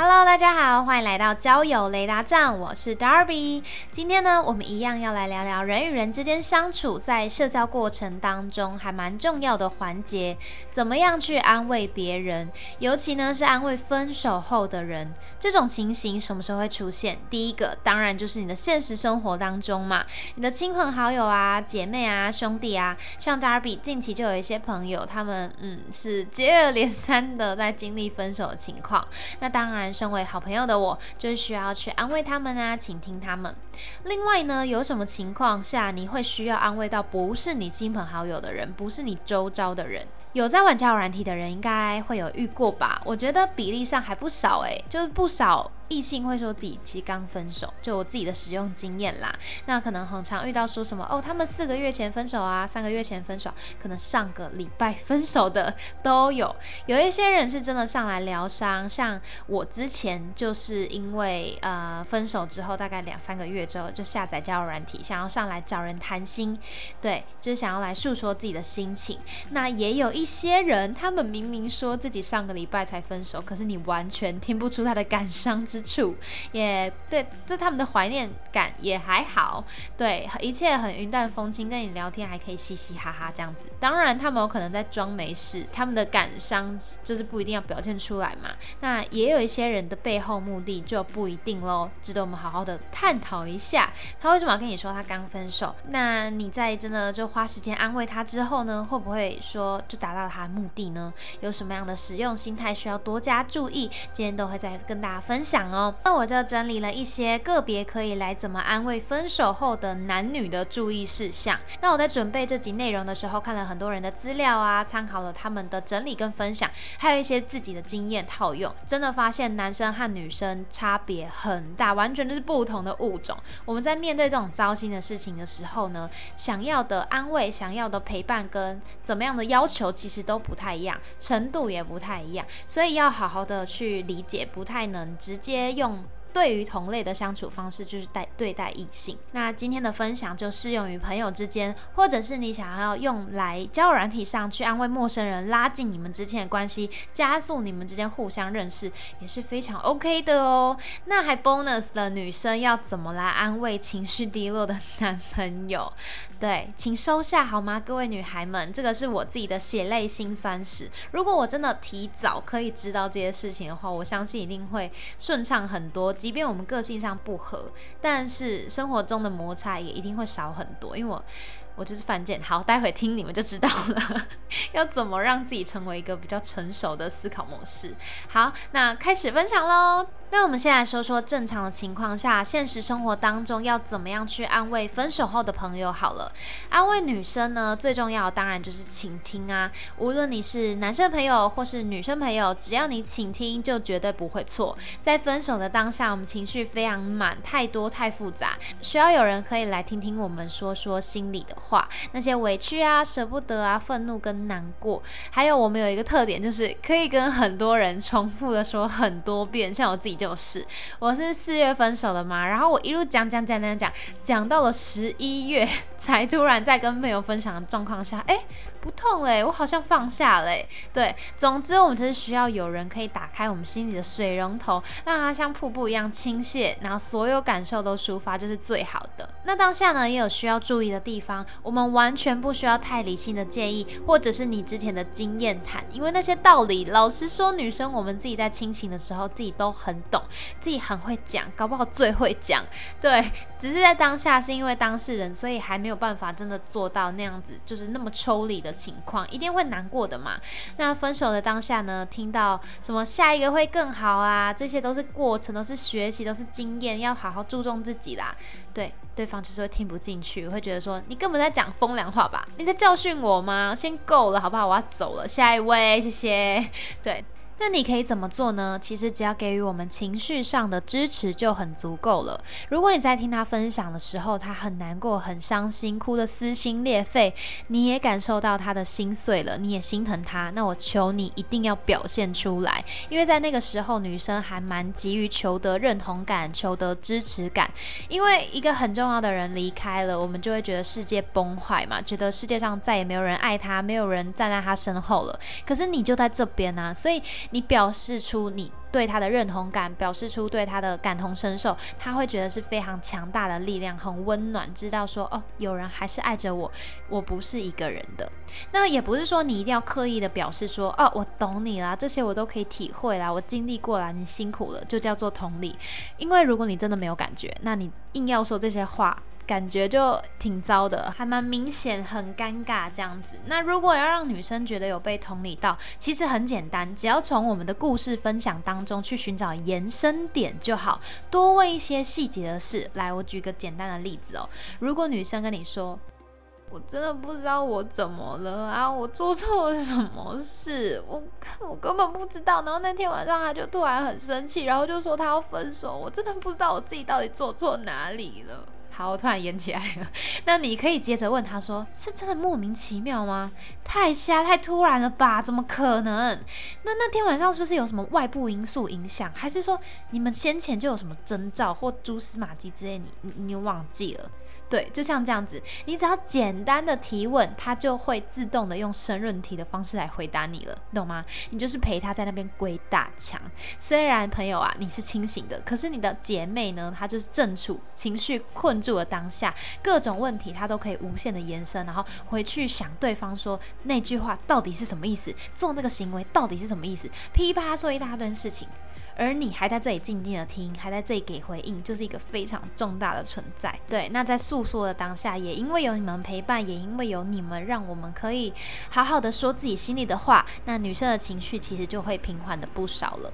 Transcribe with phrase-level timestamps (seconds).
[0.00, 3.64] Hello，大家好，欢迎来到交友雷达站，我是 Darby。
[3.90, 10.36] 今天呢，我们一样要来聊聊人与人之间相处，在社交过程当中还蛮重要的环节，
[10.70, 15.12] 怎么样去安慰别人，尤其呢是安慰分手后的人。
[15.40, 17.18] 这种情形什么时候会出现？
[17.28, 29.04] 第一个当然就是你的现实生活当中嘛，你的亲朋好友啊、姐妹啊、兄弟啊，像 Darby 近期就有一些朋友，他们嗯是接二连三的在经历分手的情况，
[29.40, 29.87] 那当然。
[29.92, 33.54] 身为好朋友的我，就需要去安慰他们啊，倾听他们。
[34.04, 40.06] 另外呢，有什么情况下你会需要安慰到不是你亲朋好友的人，不是你周遭的人？
[40.34, 43.00] 有在玩交友软体的人，应该会有遇过吧？
[43.04, 45.70] 我觉得比例上还不少诶，就是不少。
[45.88, 49.34] 异性会说自己其实刚分手，就我自己的使用经验啦。
[49.66, 56.54] 那可能很常遇到说什么哦，他们四个月前分手啊，三个月前分手，可能上个礼拜分手的都有。
[56.86, 66.58] 有一些人是真的上来疗伤，像我之前就是因为呃分手之后，大概两三个月之后就下载交友软体，想要上来找人谈心，
[67.00, 69.18] 对，就是想要来诉说自己的心情。
[69.50, 75.77] 那也有一些人，他们明明说自己上个礼拜才分手，可是你完全听不出他的感伤之。
[75.82, 76.16] 处
[76.52, 79.64] 也对，就他们的怀念感也还好，
[79.96, 83.60] 对，一切很云淡风轻，跟你聊天还可以嘻嘻哈哈这样子。
[83.80, 88.50] 当然，他们有可能在装没事，他们的感伤就是不一定要表现出来嘛。
[88.80, 93.92] 那也有一些人的背后目的就不一定喽，值得我们好好的探讨一下。
[94.20, 95.74] 他为什么要跟你说他刚分手？
[95.88, 101.12] 那你在真的就花时间安慰他之后呢，会不会说就达到他的目的呢？
[101.40, 103.88] 有什么样的使用心态需要多加注意？
[104.12, 105.67] 今天都会再跟大家分享。
[105.72, 111.58] 哦，那我就整理了一些个别可以来怎么安慰分手后的男女的注意事项。
[111.80, 123.36] 那我在准备这集内容的时候，看了很多人的资料啊，参考了他们的整理跟分享，还有一些自己的经验套用，真的发现男生和女生差别很大，完全就是不同的物种。
[123.64, 135.57] 我们在面对这种糟心的事情的时候呢，想要的安慰、想要的陪伴跟怎么样的要求，其实都不太一样，程度也不太一样，所以要好好的去理解，不太能直接。
[135.72, 139.18] 用对于同类的相处方式，就是待对待异性。
[139.32, 150.76] 那今天的分享就适用于朋友之间，或者是你想要用来交友软体上去安慰陌生人，拉近你们之间的关系，加速你们之间互相认识，也是非常 OK 的哦。
[151.06, 155.90] 那还 bonus 了，女生要怎么来安慰情绪低落的男朋友？
[156.40, 160.88] 对，请收下好吗，各位女孩们，这个是我自己的血泪辛酸史。
[161.10, 166.12] 如果我真的提早可以知道这些事情的话，我相信一定会顺畅很多。
[166.12, 170.96] 即便我们个性上不合，但是生活中的摩擦也一定会少很多。
[170.96, 171.24] 因为我，
[171.74, 172.40] 我就是犯贱。
[172.40, 174.26] 好，待会听你们就知道了，
[174.70, 177.96] 要怎么让自己成为一个比较成熟的思考模式。
[178.28, 180.17] 好，那开始分享喽。
[180.30, 185.90] 那我们先来说说正常的情况下，现实生活当中要怎么样去安慰分手后的朋友？
[185.90, 186.30] 好了，
[186.68, 189.72] 安慰女生呢，最重要当然就是倾听啊。
[189.96, 194.76] 无论你是男生朋友或是女生朋友，只要你倾听，就绝对不会错。
[195.00, 205.02] 在分手的当下，我们情绪非常满，太多太复杂，需要有人可以来听听我们说说心里的话，那些委屈啊、舍不得啊、愤怒跟难过。
[205.30, 210.17] 还有我们有一个特点，就是可以跟很多人重复的说很多遍，像我自己。
[210.18, 210.66] 就是，
[210.98, 213.92] 我是四月分手的嘛，然后我一路讲讲讲讲讲，
[214.22, 218.40] 讲到了十一月， 才突然在跟朋友分享的状况下，哎。
[218.80, 220.52] 不痛嘞，我好像放下了。
[220.94, 229.28] 对，总之我们就是需要有人可以打开我们心里的水龙头，让它像瀑布一样倾泻，然后所有感受都抒发，就是最好的。
[229.42, 240.22] 那当下呢，也有需要注意的地方，我们完全不需要太理性的建议，或者是你之前的经验谈，因为那些道理，老实说，女生我们自己在清醒的时候，自己都很懂，
[240.60, 242.64] 自己很会讲，搞不好最会讲。
[243.00, 243.22] 对，
[243.58, 248.72] 只是在当下是因为当事人，所以还没有办法真的做到那样子，就是那么抽离的。
[248.78, 250.38] 情况一定会难过的嘛？
[250.76, 252.06] 那分手的当下呢？
[252.08, 254.52] 听到什么下一个会更好啊？
[254.52, 258.36] 这些都是过程，都是学习，都是经验，要好好注重自己啦。
[258.72, 262.46] 对，对方就是会听不进去，会觉得说你根本在讲风凉话吧？
[262.56, 263.74] 你在教训我吗？
[263.74, 264.68] 先够了，好不好？
[264.68, 266.70] 我要走了，下一位，谢谢。
[267.02, 267.24] 对。
[267.60, 268.78] 那你可以怎么做呢？
[268.80, 272.40] 其实只要给予我们情绪上的支持就很足够了。
[272.68, 277.34] 如果你在听他分享的时候，他很难过、很伤心，哭得撕心裂肺，
[277.66, 287.68] 你也感受到他的心碎了，你也心疼他，那我求你一定要表现出来，因为在那个时候，女生还蛮急于求得认同感、求得支持感。
[288.08, 295.40] 因为一个很重要的人离开了，我们就会觉得世界崩坏嘛，觉得世界上再也没有人爱他，没有人站在他身后了。
[295.66, 297.20] 可是你就在这边啊，所以。
[297.50, 306.70] 你表示出你对他的认同感，表示出对他的感同身受，他会觉得是非常强大的力量，很温暖，知道说哦，有人还是爱着我，
[307.08, 308.30] 我不是一个人的。
[308.72, 315.76] 那也不是说你一定要刻意的表示说哦，我懂你啦，这些我都可以体会啦，我经历过啦，你辛苦了，就叫做同理。
[316.16, 319.22] 因为如果你真的没有感觉，那你硬要说这些话。
[319.48, 323.36] 感觉就挺糟的，还蛮明显，很尴尬这样子。
[323.46, 331.00] 那如果要让女生觉得有被同理到，其实很简单，只要从我们的故事分享当中去寻找延伸点就好，
[331.30, 332.90] 多问一些细节的事。
[332.92, 334.46] 来，我举个简单的例子哦。
[334.80, 335.98] 如果女生跟你说，
[336.70, 341.22] 我真的不知道我怎么了啊，我做错了什么事，我
[341.60, 342.60] 我根本不知道。
[342.60, 348.66] 然后那天晚上他就突然很生气，然后就说他要分手，我真的不知道我自己到底做错哪里了。
[348.90, 350.06] 好，我突然演起来了。
[350.44, 353.52] 那你可以接着问他说：“是真的莫名其妙吗？
[353.84, 355.40] 太瞎，太突然了吧？
[355.40, 356.38] 怎么可能？
[356.82, 359.30] 那那天晚上是不是有什么外部因素影响？
[359.34, 359.80] 还是说
[360.10, 362.98] 你们先前就有什么征兆或蛛丝马迹之类？
[362.98, 364.30] 你你你忘记了？”
[364.68, 371.24] 对，就像这样子，你只要简单的提问，他就会自动的用申论题的方式来回答你了，懂吗？
[371.50, 373.40] 你就是陪他在那边归大墙。
[373.78, 388.68] 虽然朋友啊，你是清醒的，可是你的姐妹呢，她就是正处情绪困住的当下，各种问题她都可以无限的延伸，然后回去想对方说那句话到底是什么意思，做那个行为到底是什么意思，噼啪说一大堆事情。
[389.18, 393.76] 而你还在这里静静的听，还在这里给回应，就是一个非常重大的存在。
[393.88, 398.54] 对，那在诉说的当下，也因为有你们陪伴，也因为有你们，让我们可以
[398.88, 400.46] 好好的说自己心里的话。
[400.64, 403.32] 那女生的情绪其实就会平缓的不少了。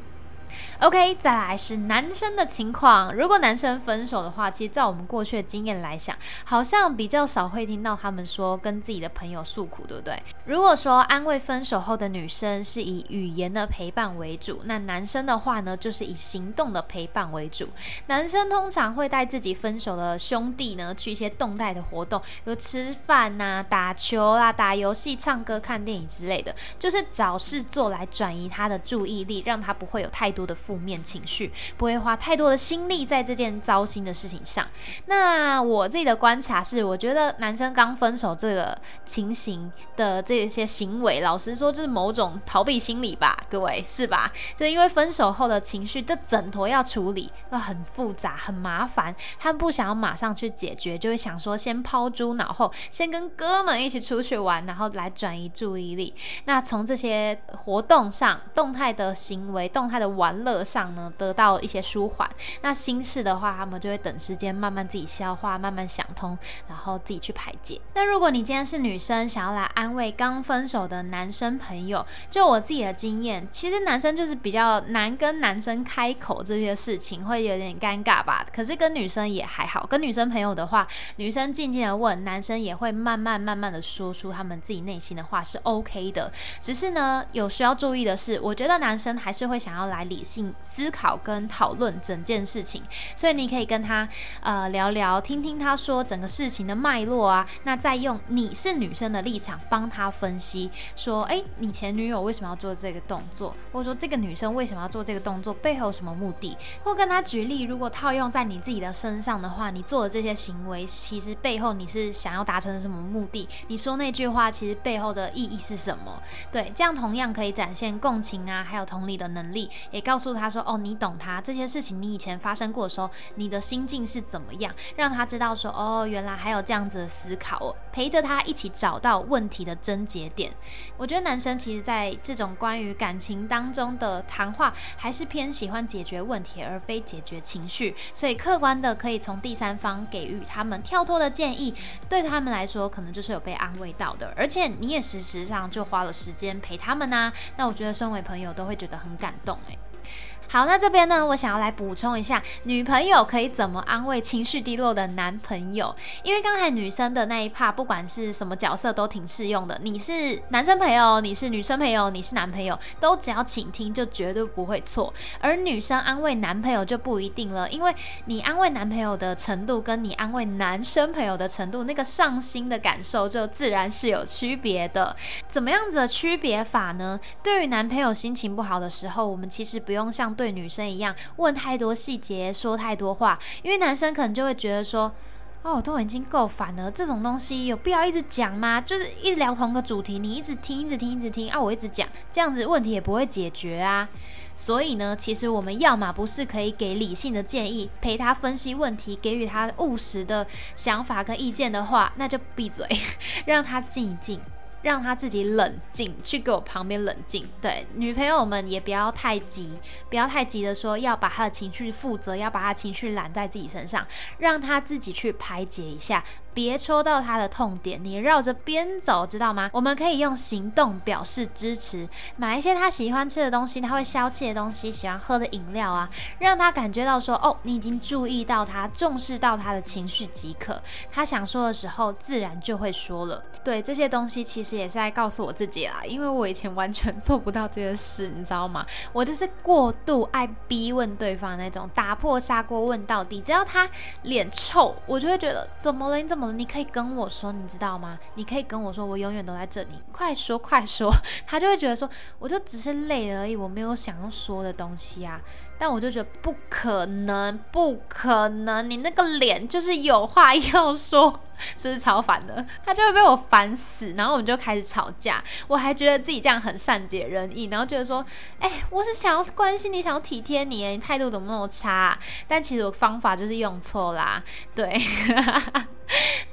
[0.80, 3.14] OK，再来是男生的情况。
[3.14, 10.22] 如果男生分手的话，其实照我们过去的经验来想，好像比较少会听到他们说跟自己的朋友诉苦，对不对？
[10.44, 17.68] 如果说安慰分手后的女生是以语言的陪伴为主，那男生的话呢，就是以行动的陪伴为主。
[18.06, 34.66] 男生通常会带自己分手的兄弟呢，去一些动态的活动，如吃饭呐、打球啦、打游戏、唱歌、看电影之类的，就是找事做来转移他的注意力，让他不会有太多的负面情绪，不会花太多的心力在这件糟心的事情上。
[35.06, 44.32] 那我自己的观察是，我觉得男生刚分手这个情形的这些行为，老实说就是某种逃避心理吧，各位是吧？
[44.56, 56.14] 就因为分手后的情绪，这整坨要处理，要很复杂、很麻烦，他们不想要马上去解决，就会想说先抛诸脑后，先跟哥们一起出去玩，然后来转移注意力。
[56.44, 62.28] 那从这些活动上，动态的行为、动态的玩乐上呢，得到一些舒缓。
[62.62, 66.36] 那心事的话，他们就会等时间慢慢自己消化，慢慢想通，
[66.68, 67.80] 然后自己去排解。
[67.94, 78.44] 那如果你今天是女生，想要来安慰刚分手的男生朋友，就我自己的经验，其实男生就是比较难跟男生开口这些事情，会有点尴尬吧。
[78.54, 80.86] 可是跟女生也还好，跟女生朋友的话，
[81.16, 86.32] 女生静静的问，男生也会慢慢慢慢的说出他们自己内心的话，是 OK 的。
[86.60, 90.52] 只是呢，有需要注意的是，我觉得男生还是会想要来理性。
[90.62, 92.82] 思考跟讨论整件事情，
[93.14, 94.08] 所以你可以跟他
[94.40, 97.46] 呃聊聊，听听他说整个事情的脉络啊。
[97.64, 106.56] 那再用你是女生的立场帮他分析，说哎，你前女友为什么要做这个动作，或者说这个女生为什么要做这个动作，背后有什么目的？
[106.82, 113.46] 或跟他举例，如果套用在你自己的身上的话，你做的这些行为，其实背后你是想要达成什么目的？
[113.68, 116.20] 你说那句话，其实背后的意义是什么？
[116.50, 120.44] 对，这样同样可以展现共情啊，还有同理的能力，也告诉他。
[120.54, 124.72] 说哦，你懂他这些事情，你以前发生过的时候，你的心境是怎么样？
[124.94, 130.52] 让他知道说哦，原来还有这样子的思考哦，陪着他一起找到问题的症结点。
[130.96, 137.96] 我觉得男生其实在这种关于感情当中的谈话，还是偏喜欢解决问题，而非解决情绪。
[138.14, 141.74] 所以客观的可以从第三方给予他们跳脱的建议，
[142.08, 144.32] 对他们来说可能就是有被安慰到的。
[144.36, 149.76] 而且你也事实上就花了时间陪他们呐，那我觉得身为朋友都会觉得很感动诶。
[150.48, 155.94] 好，那这边呢，我想要来补充一下，女朋友可以怎么安慰情绪低落的男朋友？
[156.22, 159.78] 因为刚才女生的那一 part，不管是什么角色都挺适用的。
[159.82, 165.12] 你是男生朋友，你是女生朋友，你是男朋友，都只要倾听就绝对不会错。
[165.40, 167.94] 而女生安慰男朋友就不一定了，因为
[168.26, 175.14] 你安慰男朋友的程度跟你安慰男生朋友的程度，那个上心的感受就自然是有区别的。
[175.48, 177.18] 怎么样子的区别法呢？
[177.42, 185.12] 对于男朋友心情不好的时候，我们其实不用像对女生一样问太多细节，说太多话，因为男生可能就会觉得说，
[185.62, 188.80] 哦，都已经够烦了，这种东西有必要一直讲吗？
[188.80, 194.08] 就是一直聊同个主题，你一直听，一直听，一直听啊，我一直讲，这样子问题也不会解决啊。
[194.56, 202.86] 所以呢，其实我们要么不是可以给理性的建议，陪他分析问题，给予他务实的想法跟意见的话，那就闭嘴，
[203.46, 204.40] 让他静一静。
[204.84, 207.48] 让他自己冷静，去给我旁边冷静。
[207.60, 209.78] 对，女朋友们也不要太急，
[210.10, 214.06] 不要太急的说要把他的情绪负责，要把他情绪揽在自己身上，
[214.38, 216.22] 让他自己去排解一下。
[216.52, 219.68] 别戳到他的痛点，你绕着边走，知道吗？
[219.72, 230.80] 我们可以用行动表示支持，买一些他喜欢吃的东西，他会消气的东西，喜欢喝的饮料啊，让他感觉到说，哦，你已经注意到他，重视到他的情绪即可。
[231.10, 233.42] 他想说的时候，自然就会说了。
[233.64, 238.84] 对这些东西，其实也是在告诉我自己啦，因为我以前完全做不到这些事，你知道吗？
[239.12, 243.88] 我就是过度爱逼问对方那种，打破砂锅问到底，只要他
[244.22, 246.16] 脸臭，我就会觉得怎么了？
[246.16, 246.52] 你怎么了？
[246.52, 248.18] 你可以跟我说，你知道吗？
[248.34, 250.02] 你可以跟我说，我永远都在这里。
[250.12, 251.10] 快说快说，
[251.46, 255.40] 他就会觉得说，我就只是累而已，我没有想要说的东西啊。
[255.78, 258.88] 但我就觉得不可能，不可能！
[258.88, 261.42] 你那个脸就是有话要说，
[261.76, 262.64] 是不是超烦的？
[262.84, 265.42] 他就会被我烦死，然后我们就开始吵架。
[265.66, 268.24] 我还觉得自己这样很善解人意，然后觉得说，
[268.60, 272.18] 哎，我是想要关心你，想要体贴你，你态度怎么那么差？
[272.46, 274.42] 但其实我方法就是用错啦，
[274.74, 275.00] 对。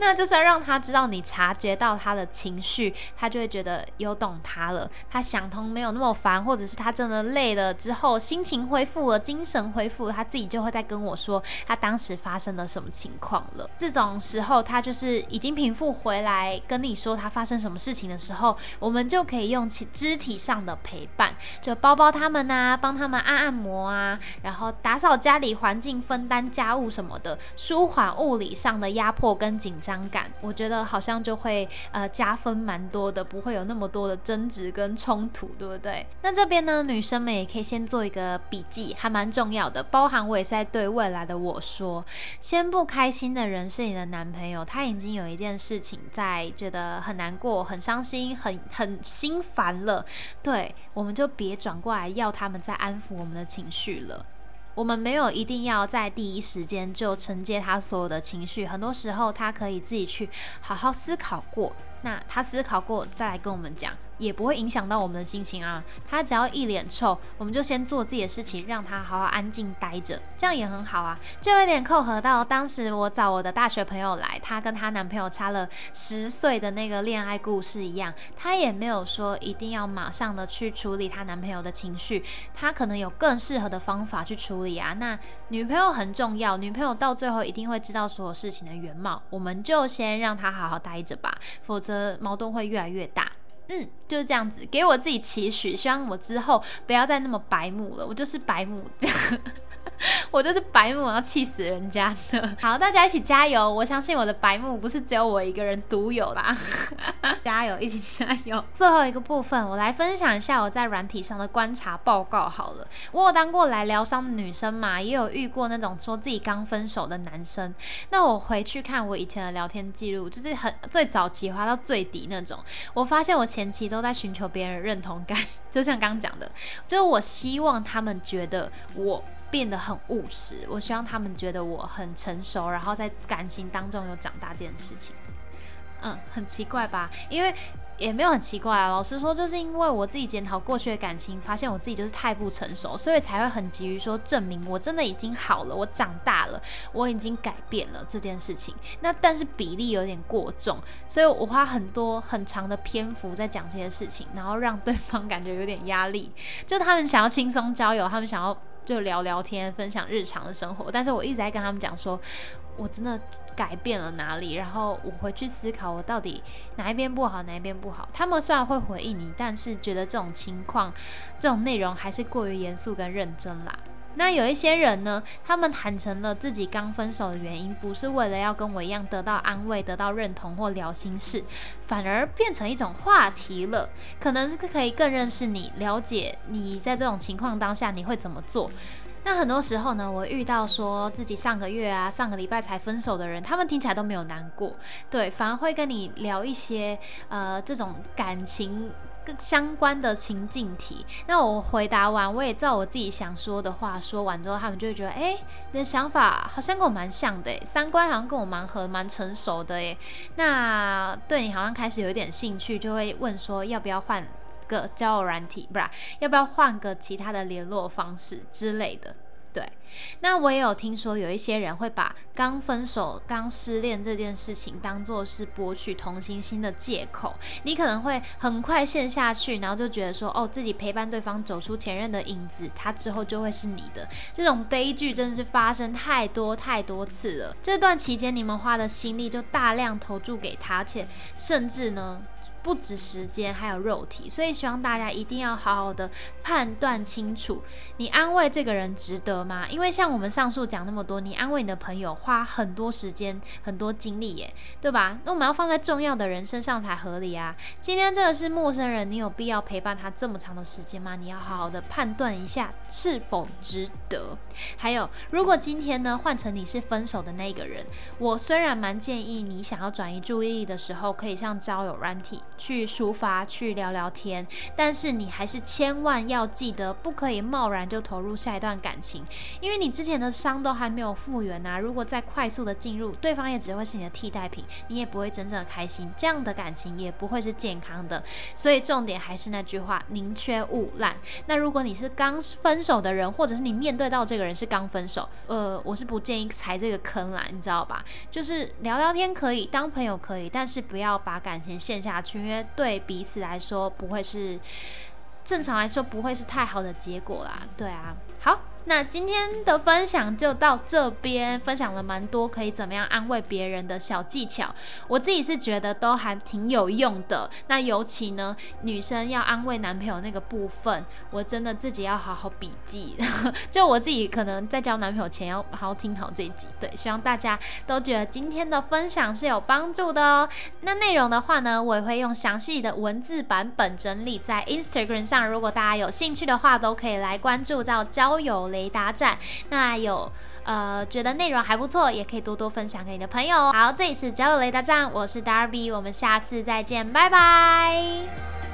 [0.03, 13.69] 那就是让他知道你察觉到他的情绪，他就会觉得有懂他了，他想通没有那么烦，或者是他真的累了之后，心情恢复了，精神恢复了，他自己就会再跟我说他当时发生了什么情况了。
[13.77, 29.31] 这种时候，他就是已经平复回来跟你说他发生什么事情的时候，我们就可以用起肢体上的陪伴，就抱抱他们啊，帮他们按按摩啊，然后打扫家里环境，分担家务什么的，舒缓物理上的压迫。
[29.41, 36.07] 跟紧张伤感，我觉得好像就会呃加分蛮多的，不会有那么多的争执跟冲突，对不对？
[36.21, 39.83] 那这边呢，女生们也可以先做一个笔记，还蛮重要的。
[39.83, 42.05] 包含我也是在对未来的我说，
[42.39, 50.05] 先不开心的人是你的男朋友，他已经有一件事情在觉得很难过、很伤心、很 很心烦了，
[50.41, 54.25] 对，我们就别转过来要他们再安抚我们的情绪了。
[54.73, 60.29] 我们没有一定要在第一时间就承接他所有的情绪，很多时候他可以自己去
[60.61, 61.75] 好好思考过。
[62.03, 65.83] 那他思考过再来跟我们讲，也不会影响到我们的心情啊。
[66.09, 71.19] 他只要一脸臭，我们就先做自己的事情，让他好好安静待着，这样也很好啊。
[71.39, 82.23] 就有点扣合到当时我找我的大学朋友来，她跟她男朋友差了十岁的那个恋爱故事一样，她也没有说一定要马上的去处理她男朋友的情绪，
[82.55, 84.93] 她可能有更适合的方法去处理啊。
[84.93, 85.17] 那
[85.49, 91.31] 女朋友很重要，女朋友到最后一定会知道所有事情的原貌，我们就先让她好好待着吧，
[91.61, 91.90] 否则。
[91.91, 93.31] 的矛盾会越来越大，
[93.67, 99.17] 嗯，就是这样子，给我自己期许，希望我之后不要再那么白目了，我就是白目这样。
[100.31, 102.57] 我就是白目，要气死人家的。
[102.59, 103.71] 好，大家一起加油！
[103.71, 106.55] 我相信我的白目不是只有我一个人独有啦。
[107.43, 108.63] 加油，一起加油！
[108.73, 112.49] 最后一个部分，我来分享一下我在软体上的观察报告。
[112.49, 117.73] 好了，我有当过来疗伤的女生嘛，也有遇过那种说自己刚分手的男生。
[118.09, 122.57] 那我回去看我以前的聊天记录，就是很最早期滑到最底那种。
[122.93, 125.37] 我发现我前期都在寻求别人认同感，
[125.69, 126.49] 就像刚讲的，
[126.87, 129.23] 就是我希望他们觉得我。
[129.51, 135.13] 变得很务实，我希望他们觉得我很成熟，然后在感情当中有长大这件事情。
[136.01, 137.11] 嗯，很奇怪吧？
[137.29, 137.53] 因为
[137.97, 138.87] 也没有很奇怪啊。
[138.87, 146.59] 老实说，就是因为我自己检讨过去的感情，发现我自己就是太不成熟，所以才会很急于说证明我真的已经好了，我长大了，
[146.91, 148.73] 我已经改变了这件事情。
[149.01, 156.31] 那但是比例有点过重，所以我花很多很长的篇幅在讲这些事情，然后让对方 感觉有点压力。
[156.65, 158.57] 就他们想要轻松交友，他们想要。
[158.83, 162.19] 就聊聊天，分享日常的生活，但是我一直在跟他们讲说，
[162.77, 163.19] 我真的
[163.55, 166.41] 改变了哪里，然后我回去思考我到底
[166.77, 168.09] 哪一边不好，哪一边不好。
[168.13, 170.93] 他们虽然会回应你，但是觉得这种情况、
[171.39, 173.77] 这种内容还是过于严肃跟认真啦。
[174.15, 181.43] 那有一些人呢，他们坦诚了自己刚分手的原因，不是为了要跟我一样得到安慰、得到认同或聊心事，
[181.85, 183.89] 反而变成一种话题了。
[184.19, 188.69] 可能可以更认识你，了解你在这种情况当下你会怎么做。
[189.23, 194.75] 那很多时候呢，我遇到说自己上个月啊、上个礼拜才分手的人，他们听起来都没有难过，
[195.09, 196.97] 对，反而会跟你聊一些
[197.29, 198.91] 呃这种感情。
[199.39, 205.37] 相关的情境题，那我回答完，我也照我自己想说的话说完之后，他们就会觉得，哎，
[205.71, 209.97] 你的想法好像跟我蛮像的，三观好像跟我蛮合、蛮成熟的，哎，
[210.35, 214.27] 那对你好像开始有一点兴趣，就会问说，要不要换
[214.67, 215.85] 个交友软体，不是，
[216.19, 219.15] 要不要换个其他的联络方式之类的。
[219.53, 219.67] 对，
[220.21, 227.35] 那我也有听说有一些人会把刚分手、刚失恋这件事情当做是博取同情心的借口。
[227.63, 234.07] 你可能会很快陷下去，然后就觉得说，哦，自己陪伴对方走出前任的影子，他之后就会是你的。
[234.33, 237.55] 这种悲剧真的是发生太多太多次了。
[237.61, 241.05] 这段期间你们花的心力就大量投注给他，且
[241.35, 242.21] 甚至呢。
[242.63, 246.09] 不止时间，还有肉体，所以希望大家一定要好好的
[246.43, 247.61] 判断清楚，
[247.97, 249.67] 你安慰这个人值得吗？
[249.69, 255.17] 因为像我们上述讲那么多，你安慰你的朋友花很多时间、很多精力，耶，对吧？
[255.25, 257.55] 那我们要放在重要的人身上才合理啊。
[257.79, 261.15] 今天这个是陌生人，你有必要陪伴他这么长的时间吗？
[261.15, 264.37] 你要好好的判断一下是否值得。
[264.77, 267.85] 还有，如果今天呢换成你是分手的那个人，
[268.19, 272.41] 我虽然蛮建议你想要转移注意力的时候，可以像交友软体。
[272.61, 279.25] 去抒发，去聊聊天，但是你还是千万要记得，不可以贸然就投入下一段感情，
[279.59, 281.79] 因为你之前的伤都还没有复原啊。
[281.79, 288.23] 如果再快速的进入，对方也只会是你的替代品，你也不会真正的开心，这样的感情也不会是健康的。
[288.55, 291.15] 所以重点还是那句话，宁缺毋滥。
[291.47, 298.05] 那如果你是刚分手的人，或者是你面对到这个人是刚分手，呃，我是不建议踩这个坑啦，你知道吧？
[298.29, 302.50] 就是聊聊天可以，当朋友可以，但是不要把感情陷下去。
[302.51, 304.59] 因为对彼此来说不会是
[305.45, 308.59] 正常来说不会是太好的结果啦，对啊，好。
[308.85, 314.73] 那今天的分享就到这边，分享了蛮多可以怎么样安慰别人的小技巧，
[315.07, 317.47] 我自己是觉得都还挺有用的。
[317.67, 323.15] 那尤其呢，女生要安慰男朋友那个部分，我真的自己要好好笔记。
[323.69, 326.67] 就我自己可能在交男朋友前要好好听好这一集。
[326.79, 330.49] 对，希望大家都觉得今天的分享是有帮助的哦。
[330.81, 338.70] 那内容的话呢，我也会用详细的文字版本整理在 Instagram 上，如果大家有兴趣的话，都可以来关注到交友。
[338.71, 339.37] 雷达站，
[339.69, 340.31] 那有
[340.63, 343.71] 呃觉得内容还不错，也可以多多分享给你的朋友。
[343.71, 348.70] 好，这里是交友雷达站，我是 Darby，我们下次再见，拜拜。